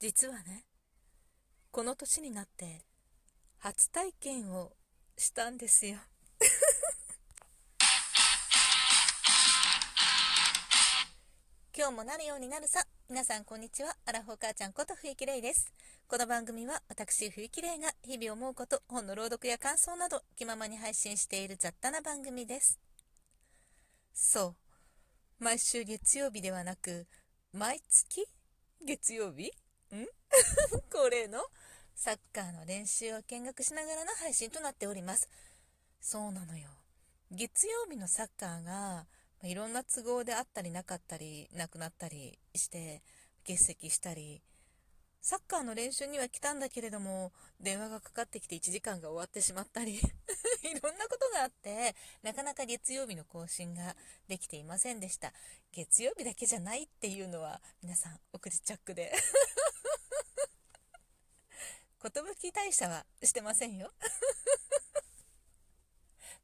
[0.00, 0.64] 実はね
[1.70, 2.82] この年になって
[3.58, 4.72] 初体験を
[5.16, 5.98] したんですよ。
[11.76, 12.86] 今日もなるようになるさ。
[13.08, 13.96] 皆さんこんにちは。
[14.06, 15.72] アラフォー母ちゃんこと冬木玲です。
[16.06, 22.78] この番組は私冬木玲が日々思うこと本の朗読や感想など気ままに配信している雑多な番組です。
[24.12, 24.56] そ
[25.40, 25.44] う。
[25.44, 27.06] 毎週月曜日ではなく
[27.52, 28.26] 毎月
[28.84, 29.63] 月曜日？
[30.90, 31.44] 恒例の？
[31.94, 35.28] サッカーの練習を見学しながらの配信となっております。
[36.00, 36.68] そうなのよ。
[37.30, 39.06] 月曜日のサッカーが、
[39.42, 43.02] いろんな都合であったりなかったり、なくなったりして、
[43.46, 44.42] 欠席したり、
[45.20, 50.00] サッカーの練習には来たんだけれども、電話がかかってきて1時間が終わってしまったり、 い
[50.80, 53.96] ろんなことがあって、なかなか月曜日の更新が
[54.28, 55.32] できていませんでした。
[55.72, 59.14] 月曜日だけじゃないっていうのは、皆さん、送りチャックで
[62.10, 63.90] 寿大社はしてませんよ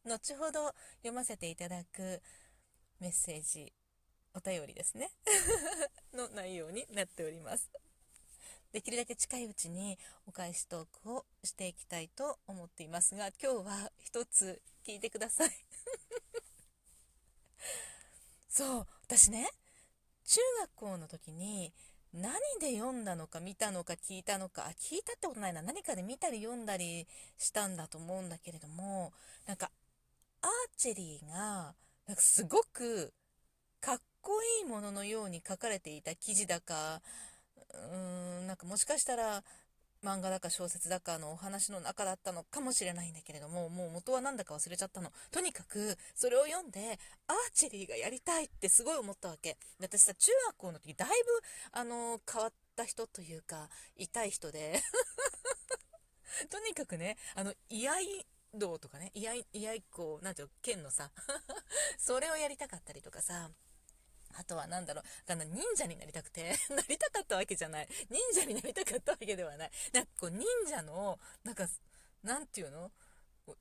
[0.05, 2.23] 後ほど読ませていただく
[3.01, 3.73] メッセージ
[4.35, 5.11] お便りですね
[6.15, 7.71] の内容になっております
[8.73, 15.51] できるだけ近いうちにお返しトークをしていきたいと思っていますが今日は一つ聞いてください
[18.49, 19.49] そう私ね
[20.25, 21.73] 中学校の時に
[22.13, 25.63] 何で読んだのか見たのか聞いたのか、あ、聞いたってことないな。
[25.63, 27.07] 何かで見たり読んだり
[27.39, 29.13] したんだと思うんだけれども、
[29.47, 29.71] なんか、
[30.43, 31.75] アーチェリーが、
[32.07, 33.13] なんかすごく
[33.81, 37.01] かっこいいもののように書かれていた記事だか、
[37.75, 39.45] うーん、なんかもしかしたら
[40.05, 45.13] 漫画だか小説だかのお話の中だったのかもしれないんだけれども、もう元は何だか忘れちゃったの。
[45.31, 49.59] とにかく、それを読んで、アーチェリーがやりたいってすごい思ったわけ。
[49.79, 51.15] 私さ、中学校の時、だいぶ、
[51.73, 54.83] あの、変わった人というか、痛い人で
[56.51, 57.93] とにかくね、あの、居合
[58.55, 61.11] 道とかね、居合、居合こう、なんていうの、剣のさ
[61.99, 63.51] それをやりたかったりとかさ、
[64.35, 67.89] あとは何だろう、あの、忍者になりたくて なりたかったわけじゃない。
[68.09, 69.71] 忍者になりたかったわけではない。
[69.93, 71.69] なんかこう、忍者の、なんか、
[72.23, 72.91] なんていうの？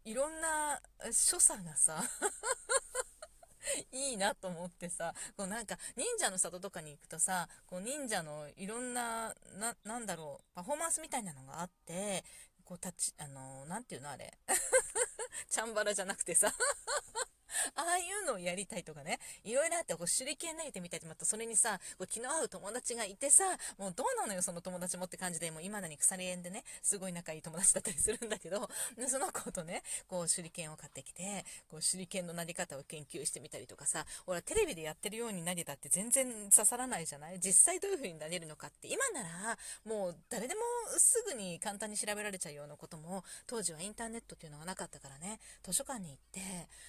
[0.05, 0.79] いろんな
[1.11, 2.03] 所作がさ
[3.91, 12.23] いいなと思ってさ、こうなんか、忍者の里とかに行くとさ、こう忍者のいろんな、な、なんだろう、パフォーマンスみたいなのがあって、
[12.63, 14.37] こう立ち、あのー、なんていうのあれ？
[15.49, 16.53] チャンバラじゃなくてさ
[17.75, 23.43] ああいうのをやりたいとかね、いろいろあって、こう、手裏剣投げてみたいとまたそれにさ、こう気の合う友達がいてさ、
[23.77, 28.69] もうどうなのよ、その友達もって感じで、もう今だに鎖園でね、すごい仲いい友達だったりするんだけど、
[29.09, 37.39] その子とね、こう、手裏剣を買ってきて、こう、手裏剣の投げ方を研究してみたりとかさ、ほら、テレビでやってるように投げたって全然刺さらないじゃない？
[37.39, 40.61] 実際どういう風に投げるのかって、今なら、もう誰でも
[40.97, 46.39] すぐに簡単に調べられちゃうようなことも、当時はインターネットっていうのがなかったからね、図書館に行って、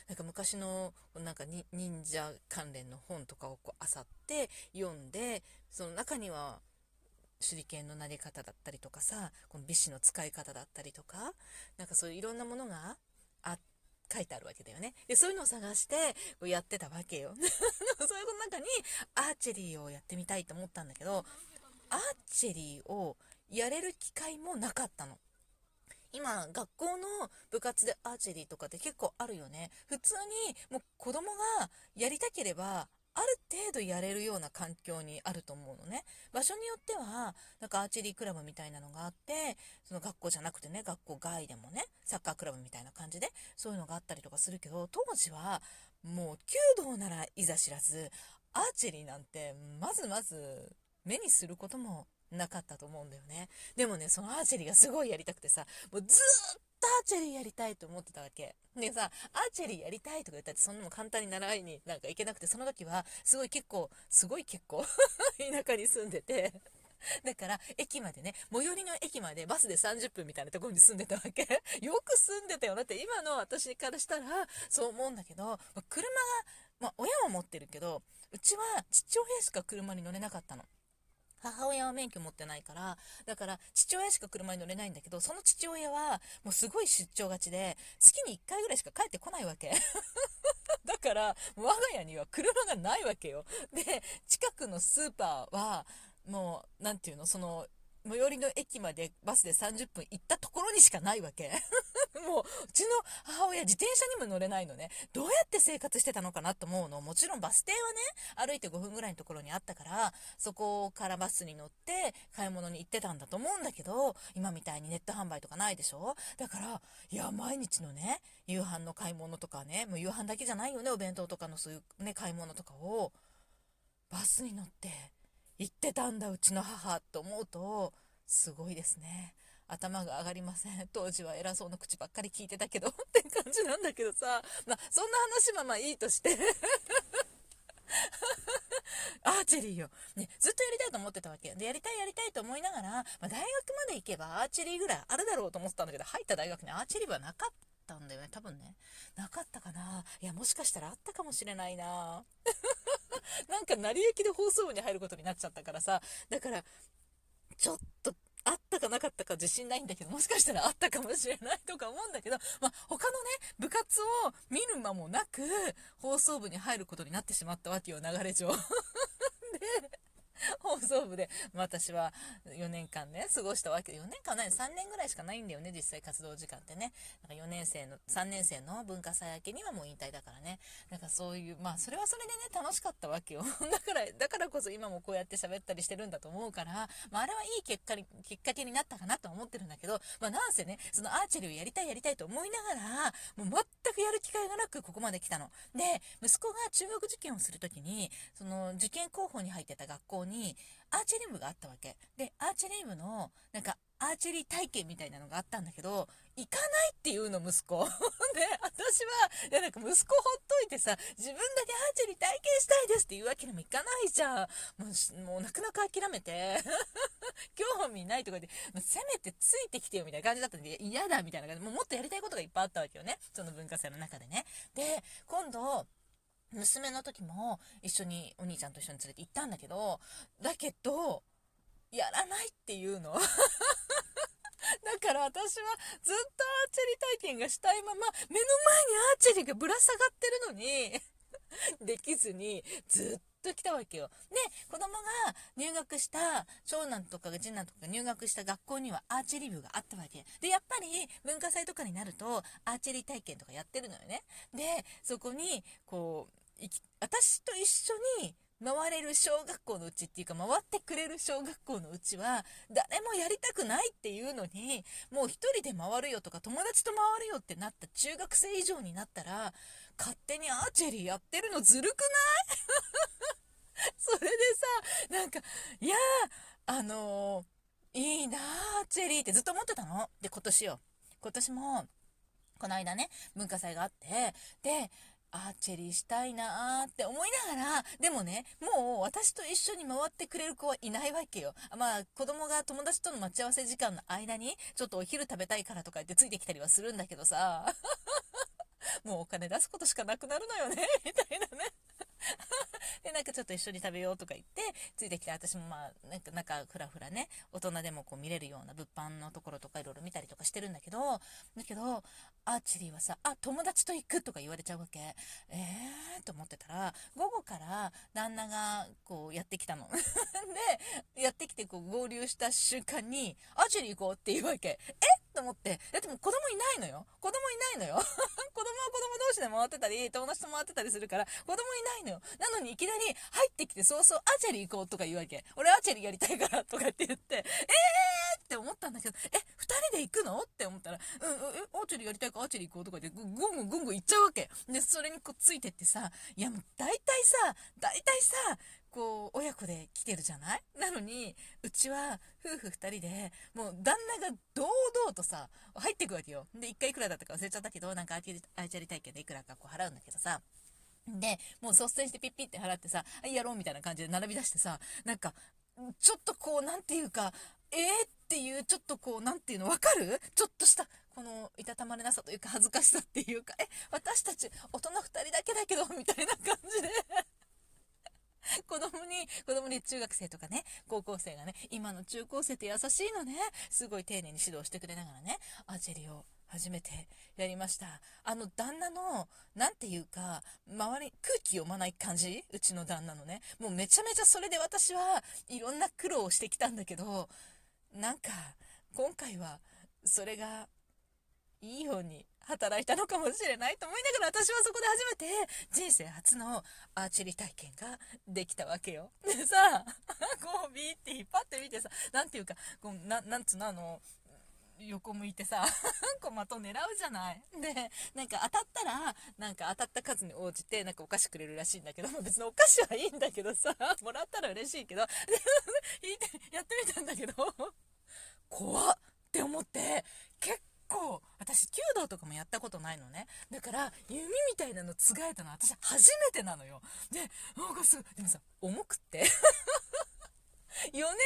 [0.08, 0.92] なんか昔の、の
[1.24, 6.58] なんか忍者関連の本とかをこう漁って読んでその中には
[7.40, 11.32] 手裏剣の投げ方だったりとかさこの美子の使い方だったりとか
[11.78, 12.96] なんかそういういろんなものが
[13.42, 13.56] あ
[14.12, 14.92] 書いてあるわけだよね。
[15.06, 17.32] でそういうのを探してやってたわけよ。
[17.38, 18.66] そういうの中に
[19.14, 21.24] アーチェリーをやってみたいと思ったんだけど
[21.90, 23.16] アーチェリーを
[23.48, 25.18] やれる機会もなかったの。
[26.12, 29.70] 今、学校の部活でアーチェリーとかって結構あるよね。
[29.86, 30.14] 普通
[30.48, 31.28] に、もう子供
[31.58, 36.04] がやりたければ、ある程度やれるような環境にあると思うのね。
[36.32, 45.60] 場所によっては、なんかアーチェリークラブみたいなのがあって、その学校じゃなくてね、学校外でもね、サッカークラブみたいな感じで、そういうのがあったりとかするけど、当時は、
[46.02, 46.38] もう
[46.76, 48.10] 弓道ならいざ知らず、
[48.52, 53.48] アーチェリーなんて、まずまず目にすることもなかったと思うんだよね。
[53.76, 58.54] でもね、そのアーチェリーがすごいやりたくてさ、もうずっとアーチェリーやりたいと思ってたわけ。
[58.76, 64.84] でさ、アーチェリーやりたいとか言ったってそんなも簡単に習いになんか行けなくて、その時はすごい結構、すごい結構
[65.38, 66.52] 田舎に住んでて
[67.24, 71.42] だから、駅までね、最寄りの駅までバスで30分みたいなところに住んでたわけ。
[71.80, 72.74] よく住んでたよ。
[72.74, 75.58] だって今の私からしたらそう思うんだけど、
[75.88, 76.16] 車が、
[76.78, 78.02] まあ親は持ってるけど、
[78.32, 80.64] うちは父親しか車に乗れなかったの。
[81.42, 82.96] 母親は免許持ってないから、
[83.26, 89.72] だから父親しか車に乗れないんだけど、その父親はもうすごい出張がちで、月に1回ぐらいしか帰ってこないわけ。
[90.84, 93.44] だから、我が家には車がないわけよ。
[93.72, 95.86] で、近くのスーパーは、
[96.26, 97.66] もう、なんていうの、その、
[98.08, 101.50] 最寄りの駅までバスで30分行ったところにしかないわけ。
[102.26, 102.88] もう、うちの
[103.24, 104.90] 母親自転車にも乗れないのね。
[105.12, 107.00] どうやって生活してたのかなと思うの。
[107.00, 107.78] もちろんバス停は
[108.46, 116.14] ね、歩いて5分ぐらいのところにあったから、そこからバスに乗って買い物に行ってたんだと思うんだけど、今みたいにネット販売とかないでしょ？
[116.36, 123.12] だから、いや、毎日のね、夕飯の買い物とかね、もう夕飯だけじゃないよね、お弁当とかのそういうね、買い物とかを、
[124.10, 124.90] バスに乗って
[125.60, 127.92] 行ってたんだ、うちの母と思うと、
[128.26, 129.34] すごいですね。
[129.68, 130.88] 頭が上がりません。
[130.90, 136.30] 当時は偉そうな口ばっかり聞いてたけど って感じなんだけどさ、まあ、そんな話はまあいいとして
[139.22, 139.90] アーチェリーよ。
[140.16, 141.54] ね、ずっとやりたいと思ってたわけ。
[141.54, 143.42] で、やりたいやりたいと思いながら、まあ、大学
[143.76, 147.52] まで行けばアーチェリーぐらいあるだろうと思ってたんだけど、入った大学にアーチェリーはなかっ
[147.86, 148.28] たんだよね。
[148.30, 148.76] 多分ね。
[149.14, 150.06] なかったかな。
[150.22, 152.24] いや、もしかしたらあったかもしれないな。
[153.48, 156.00] なんか成り行きで放送部に入ることになっちゃったからさ。
[156.28, 156.64] だから、
[157.56, 158.14] ちょっと
[158.44, 163.28] あったかなかったか自信ないんだけど、もしかしたらあったかもしれないとか思うんだけど、まあ、他のね、
[163.58, 165.42] 部活を見る間もなく、
[165.98, 168.48] 放送部に入ることになってしまったわけよ、流れ上。
[169.52, 170.00] で、
[170.60, 172.12] 放送部で、私は
[172.46, 176.92] 4年間ね、過ごしたわけで、4年間ね、3年ぐらいしかないんだよね、実際活動時間ってね。
[177.28, 180.58] なんか4年生の、3年生の文化祭明けにはもう引退だからね。
[180.90, 183.42] なんかそういう、まあそれはそれでね、楽しかったわけよ。
[183.70, 195.50] だから、だからこそ今もこうやって喋ったりしてるんだと思うから、まああれはいい結果に、きっかけになったかなと思ってるんだけど、まあなんせね、そのアーチェリーをやりたいやりたいと思いながら、もう全くやる機会がなくここまで来たの。
[195.74, 200.56] で、息子が中学受験をするときに、その受験候補に入ってた学校に、に
[200.90, 201.96] アーチェリー部があったわけ。
[202.16, 207.84] で、アーチェリー部の、なんか、アーチェリー体験みたいなのがあったんだけど、行かないっていうの、息子。
[208.34, 214.48] で、私は、いや、なんか息子ほっといてさ、自分だけアーチェリー体験したいですっていうわけにもいかないじゃん。
[214.78, 216.58] もう、もう泣く泣く諦めて、
[217.54, 218.48] 興味ないとかで、
[218.82, 223.18] せめてついてきてよみたいな感じだったんで、嫌だみたいな感じで、もうもっとやりたいことがいっぱいあったわけよね。
[223.34, 224.46] その文化祭の中でね。
[224.74, 225.86] で、今度、
[226.52, 230.00] 娘の時も一緒にお兄ちゃんと一緒に連れて行ったんだけど、
[230.42, 231.22] だけど、
[231.92, 233.12] やらないっていうの。
[234.84, 241.00] だから私はずっとアーチェリー体験がしたいまま、目の前にアーチェリーがぶら下がってるのに
[241.80, 244.10] できずに、ずっと来たわけよ。
[244.30, 244.36] で、
[244.68, 250.24] 子供が入学した、長男とか次男とか入学した学校にはアーチェリー部があったわけ。
[250.40, 254.22] で、やっぱり文化祭とかになると、アーチェリー体験とかやってるのよね。
[254.54, 256.39] で、そこに、こう、
[257.00, 269.54] 私と一緒に回れる小学校のうちっていうか回ってくれる小学校のうちは誰もやりたくないっていうのにもう一人で回るよとか友達と回るよってなった中学生以上になったら
[269.98, 272.06] 勝手にアーチェリーやってるのずるくな
[273.86, 273.92] い？
[273.96, 274.26] それで
[275.08, 275.40] さなんか
[275.80, 275.96] いや
[276.66, 278.38] あのー、いいな
[278.80, 280.10] アーチェリーってずっと思ってたの？
[280.20, 280.80] で今年よ。
[281.22, 281.88] 今年も
[282.58, 284.90] この間ね文化祭があってで
[285.32, 291.54] アーチェリーしたいなーって思いながら、でもね、もう私と一緒に回ってくれる子はいないわけよ。
[291.76, 297.64] まあ、子供が友達との待ち合わせ時間の間に、ちょっとお昼食べたいからとか言ってついてきたりはするんだけどさ、
[299.04, 301.72] もうお金出すことしかなくなるのよね、 みたいなね。
[303.02, 304.62] で、なんかちょっと一緒に食べようとか言って、
[304.96, 311.18] ついてきて、私もまあ、なんか、なんか、ふらふらね、大人でもこう見れるような物販のところとかいろいろ見たりとかしてるんだけど、
[311.56, 312.02] だけど、
[312.44, 314.98] アーチェリーはさ、あ、友達と行くとか言われちゃうわけ。
[315.50, 316.22] えー？
[316.24, 319.88] と思ってたら、午後から旦那がこうやってきたの。
[321.14, 324.78] で、やってきてこう合流した瞬間に、アーチェリー行こうって言うわけ。
[324.88, 324.94] え？
[325.32, 325.78] と思って。
[325.92, 327.06] だってもう子供いないのよ。
[327.20, 328.02] 子供いないのよ。
[328.52, 329.09] 子供は子供
[329.40, 332.20] で回ってたり、友達と回ってたりするから、子供いないのよ。
[332.38, 335.44] なのにいきなり入ってきて、そうそう、アーチェリー行こうとか言うわけ。
[335.56, 337.42] 俺アーチェリーやりたいからとかって言って、えー
[338.40, 340.40] って思ったんだけど、え、二人で行くの？
[340.40, 344.50] って思ったら、うん、え、アーチェリーやりたいかアーチェリー行こうとか言って、ぐんぐんぐんぐん行っちゃうわけ。
[344.68, 348.36] で、それにこうついてってさ、いやもう大体さ、大体さ、
[348.90, 350.62] こう、親子で来てるじゃない？
[350.78, 356.46] なのに、うちは夫婦二人で、もう旦那が堂々とさ、入っていくわけよ。
[356.54, 360.42] で、一回いくらだったか忘れちゃったけど、なんかアーチェリ体験でいくらかこう払うんだけどさ、
[361.06, 365.34] で、もう率先してピッピって払ってさ、はい、やろうみたいな感じで並び出してさ、なんか、
[365.98, 367.32] ちょっとこう、なんていうか、
[367.70, 370.20] えーっていう、ちょっとこう、なんていうの、わかる？
[370.34, 376.56] ちょっとした、この、いたたまれなさというか、恥ずかしさっていうか、え、私たち、大人2人だけだけど、みたいな感
[379.20, 383.34] に、子供に中学生とかね、高校生がね、今の中高生って優しいのね、
[383.70, 386.90] すごい丁寧に指導してくれながらね、アーチェリーを初めて
[387.36, 388.00] やりました。
[388.24, 392.44] あの旦那の、なんていうか、周り、空気読まない感じ？
[392.52, 393.40] うちの旦那のね。
[393.58, 397.28] もうめちゃめちゃそれで私はいろんな苦労をしてきたんだけど、
[397.94, 398.30] なんか、
[398.94, 399.60] 今回は、
[400.04, 400.66] それが、
[401.62, 405.26] いいように働いたのかもしれないと思いながら私はそこで初めて
[405.72, 406.62] 人生初の
[406.94, 409.10] アーチェリー体験ができたわけよ。
[409.24, 409.84] で さ、
[410.42, 414.00] こうビーって引っ張ってみてさ、なんていうか、こうななんつうのあの、
[414.78, 415.64] 横向いてさ、
[416.20, 417.42] こう的狙うじゃない。
[417.60, 425.06] で、なんか当たったら、なんか当たった数に応じて、なんかお菓子くれるらしいんだけど、別にお菓子はいいんだけどさ、もらったら嬉しいけど、
[426.02, 427.54] 引いて、やってみたんだけど、
[428.48, 428.98] 怖っ
[429.30, 430.04] って思って、
[430.40, 430.60] 結
[430.90, 433.26] 構、私、弓道とかもやったことないのね。
[433.50, 436.82] だから、弓みたいなのつがえたの私初めてなのよ。
[437.10, 437.20] で、
[437.56, 439.24] なんかすでもさ、重くって
[440.88, 441.16] 4年ぐらい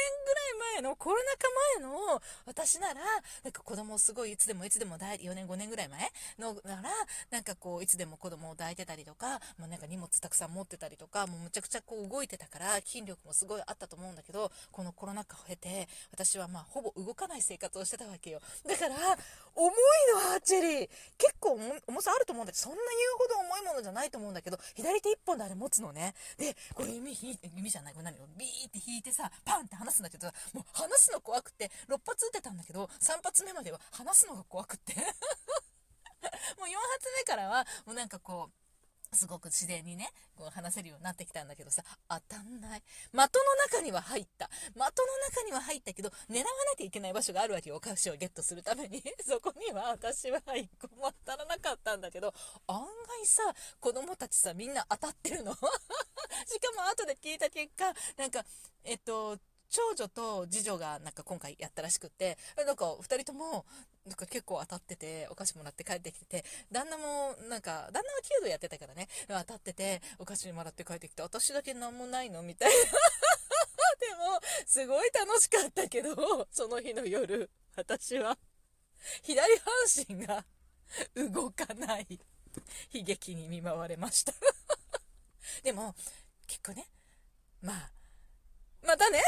[0.75, 1.47] 前の、コロナ禍
[1.79, 3.01] 前の私なら、
[3.43, 6.89] なんか子供をすごいいつでもいつでも抱いて、4年5年ぐらい前のなら、
[7.31, 18.41] なんかこう、いつでも子供を抱いてたりとか、もうなんか荷物たくさん持ってたりとか、もうむちゃくちゃこう動いてたから、筋力もすごいあったと思うんだけど、このコロナ禍を経て、私はまあほぼ動かない生活をしてたわけよ。
[18.65, 18.95] だから、
[19.55, 19.71] 重い
[20.25, 20.89] の、アーチェリー。
[21.17, 26.13] 結構重さあると思うんだけど、そんな言うほど重いものじゃないと思うんだけど、左手1本であれ持つのね。
[26.37, 28.15] で、これ弓引いて、弓じゃない、これ何？
[28.37, 34.95] ビーって引いてさ、パンって話すんだけど、もう話すの怖くて、6発撃てたんだけど、3発目までは話すのが怖くって。
[36.57, 38.64] もう4発目からは、もうなんかこう、
[39.15, 42.81] すごく自然にね、こう話せるようになってきたんだけどさ、当たんない。
[42.81, 43.19] 的の
[43.71, 44.47] 中には入った。
[44.47, 44.83] 的の
[45.31, 47.77] 中には入ったけど、狙わなきゃいけない場所があるわけよ。
[47.77, 49.01] お菓子をゲットするために。
[49.27, 52.33] そこには私は一個も当たらなかったんだけど、
[52.67, 53.43] 案外さ、
[53.79, 55.53] 子供たちさ、みんな当たってるの。
[55.55, 58.45] しかも後で聞いた結果、なんか、
[58.83, 63.65] えっと、長女と次女がなんか今回やったらしくって、なんか2人とも
[64.05, 68.03] なんか結構当たってて、お菓子もらって帰ってきてて、旦那もなんか、旦那は
[68.39, 72.75] 弓道やってたからね、当たってて、お菓子もらって帰ってきて、私だけ何もないのみたいな。
[73.99, 78.37] でも、すごい楽しかったけど、その日の夜、私は、
[79.23, 79.73] 左半
[80.07, 80.45] 身が
[81.15, 82.19] 動かない。
[82.93, 84.33] 悲劇に見舞われました。
[85.63, 85.95] でも、
[86.47, 86.87] 結構ね、
[87.61, 87.91] まあ、
[88.85, 89.21] またね。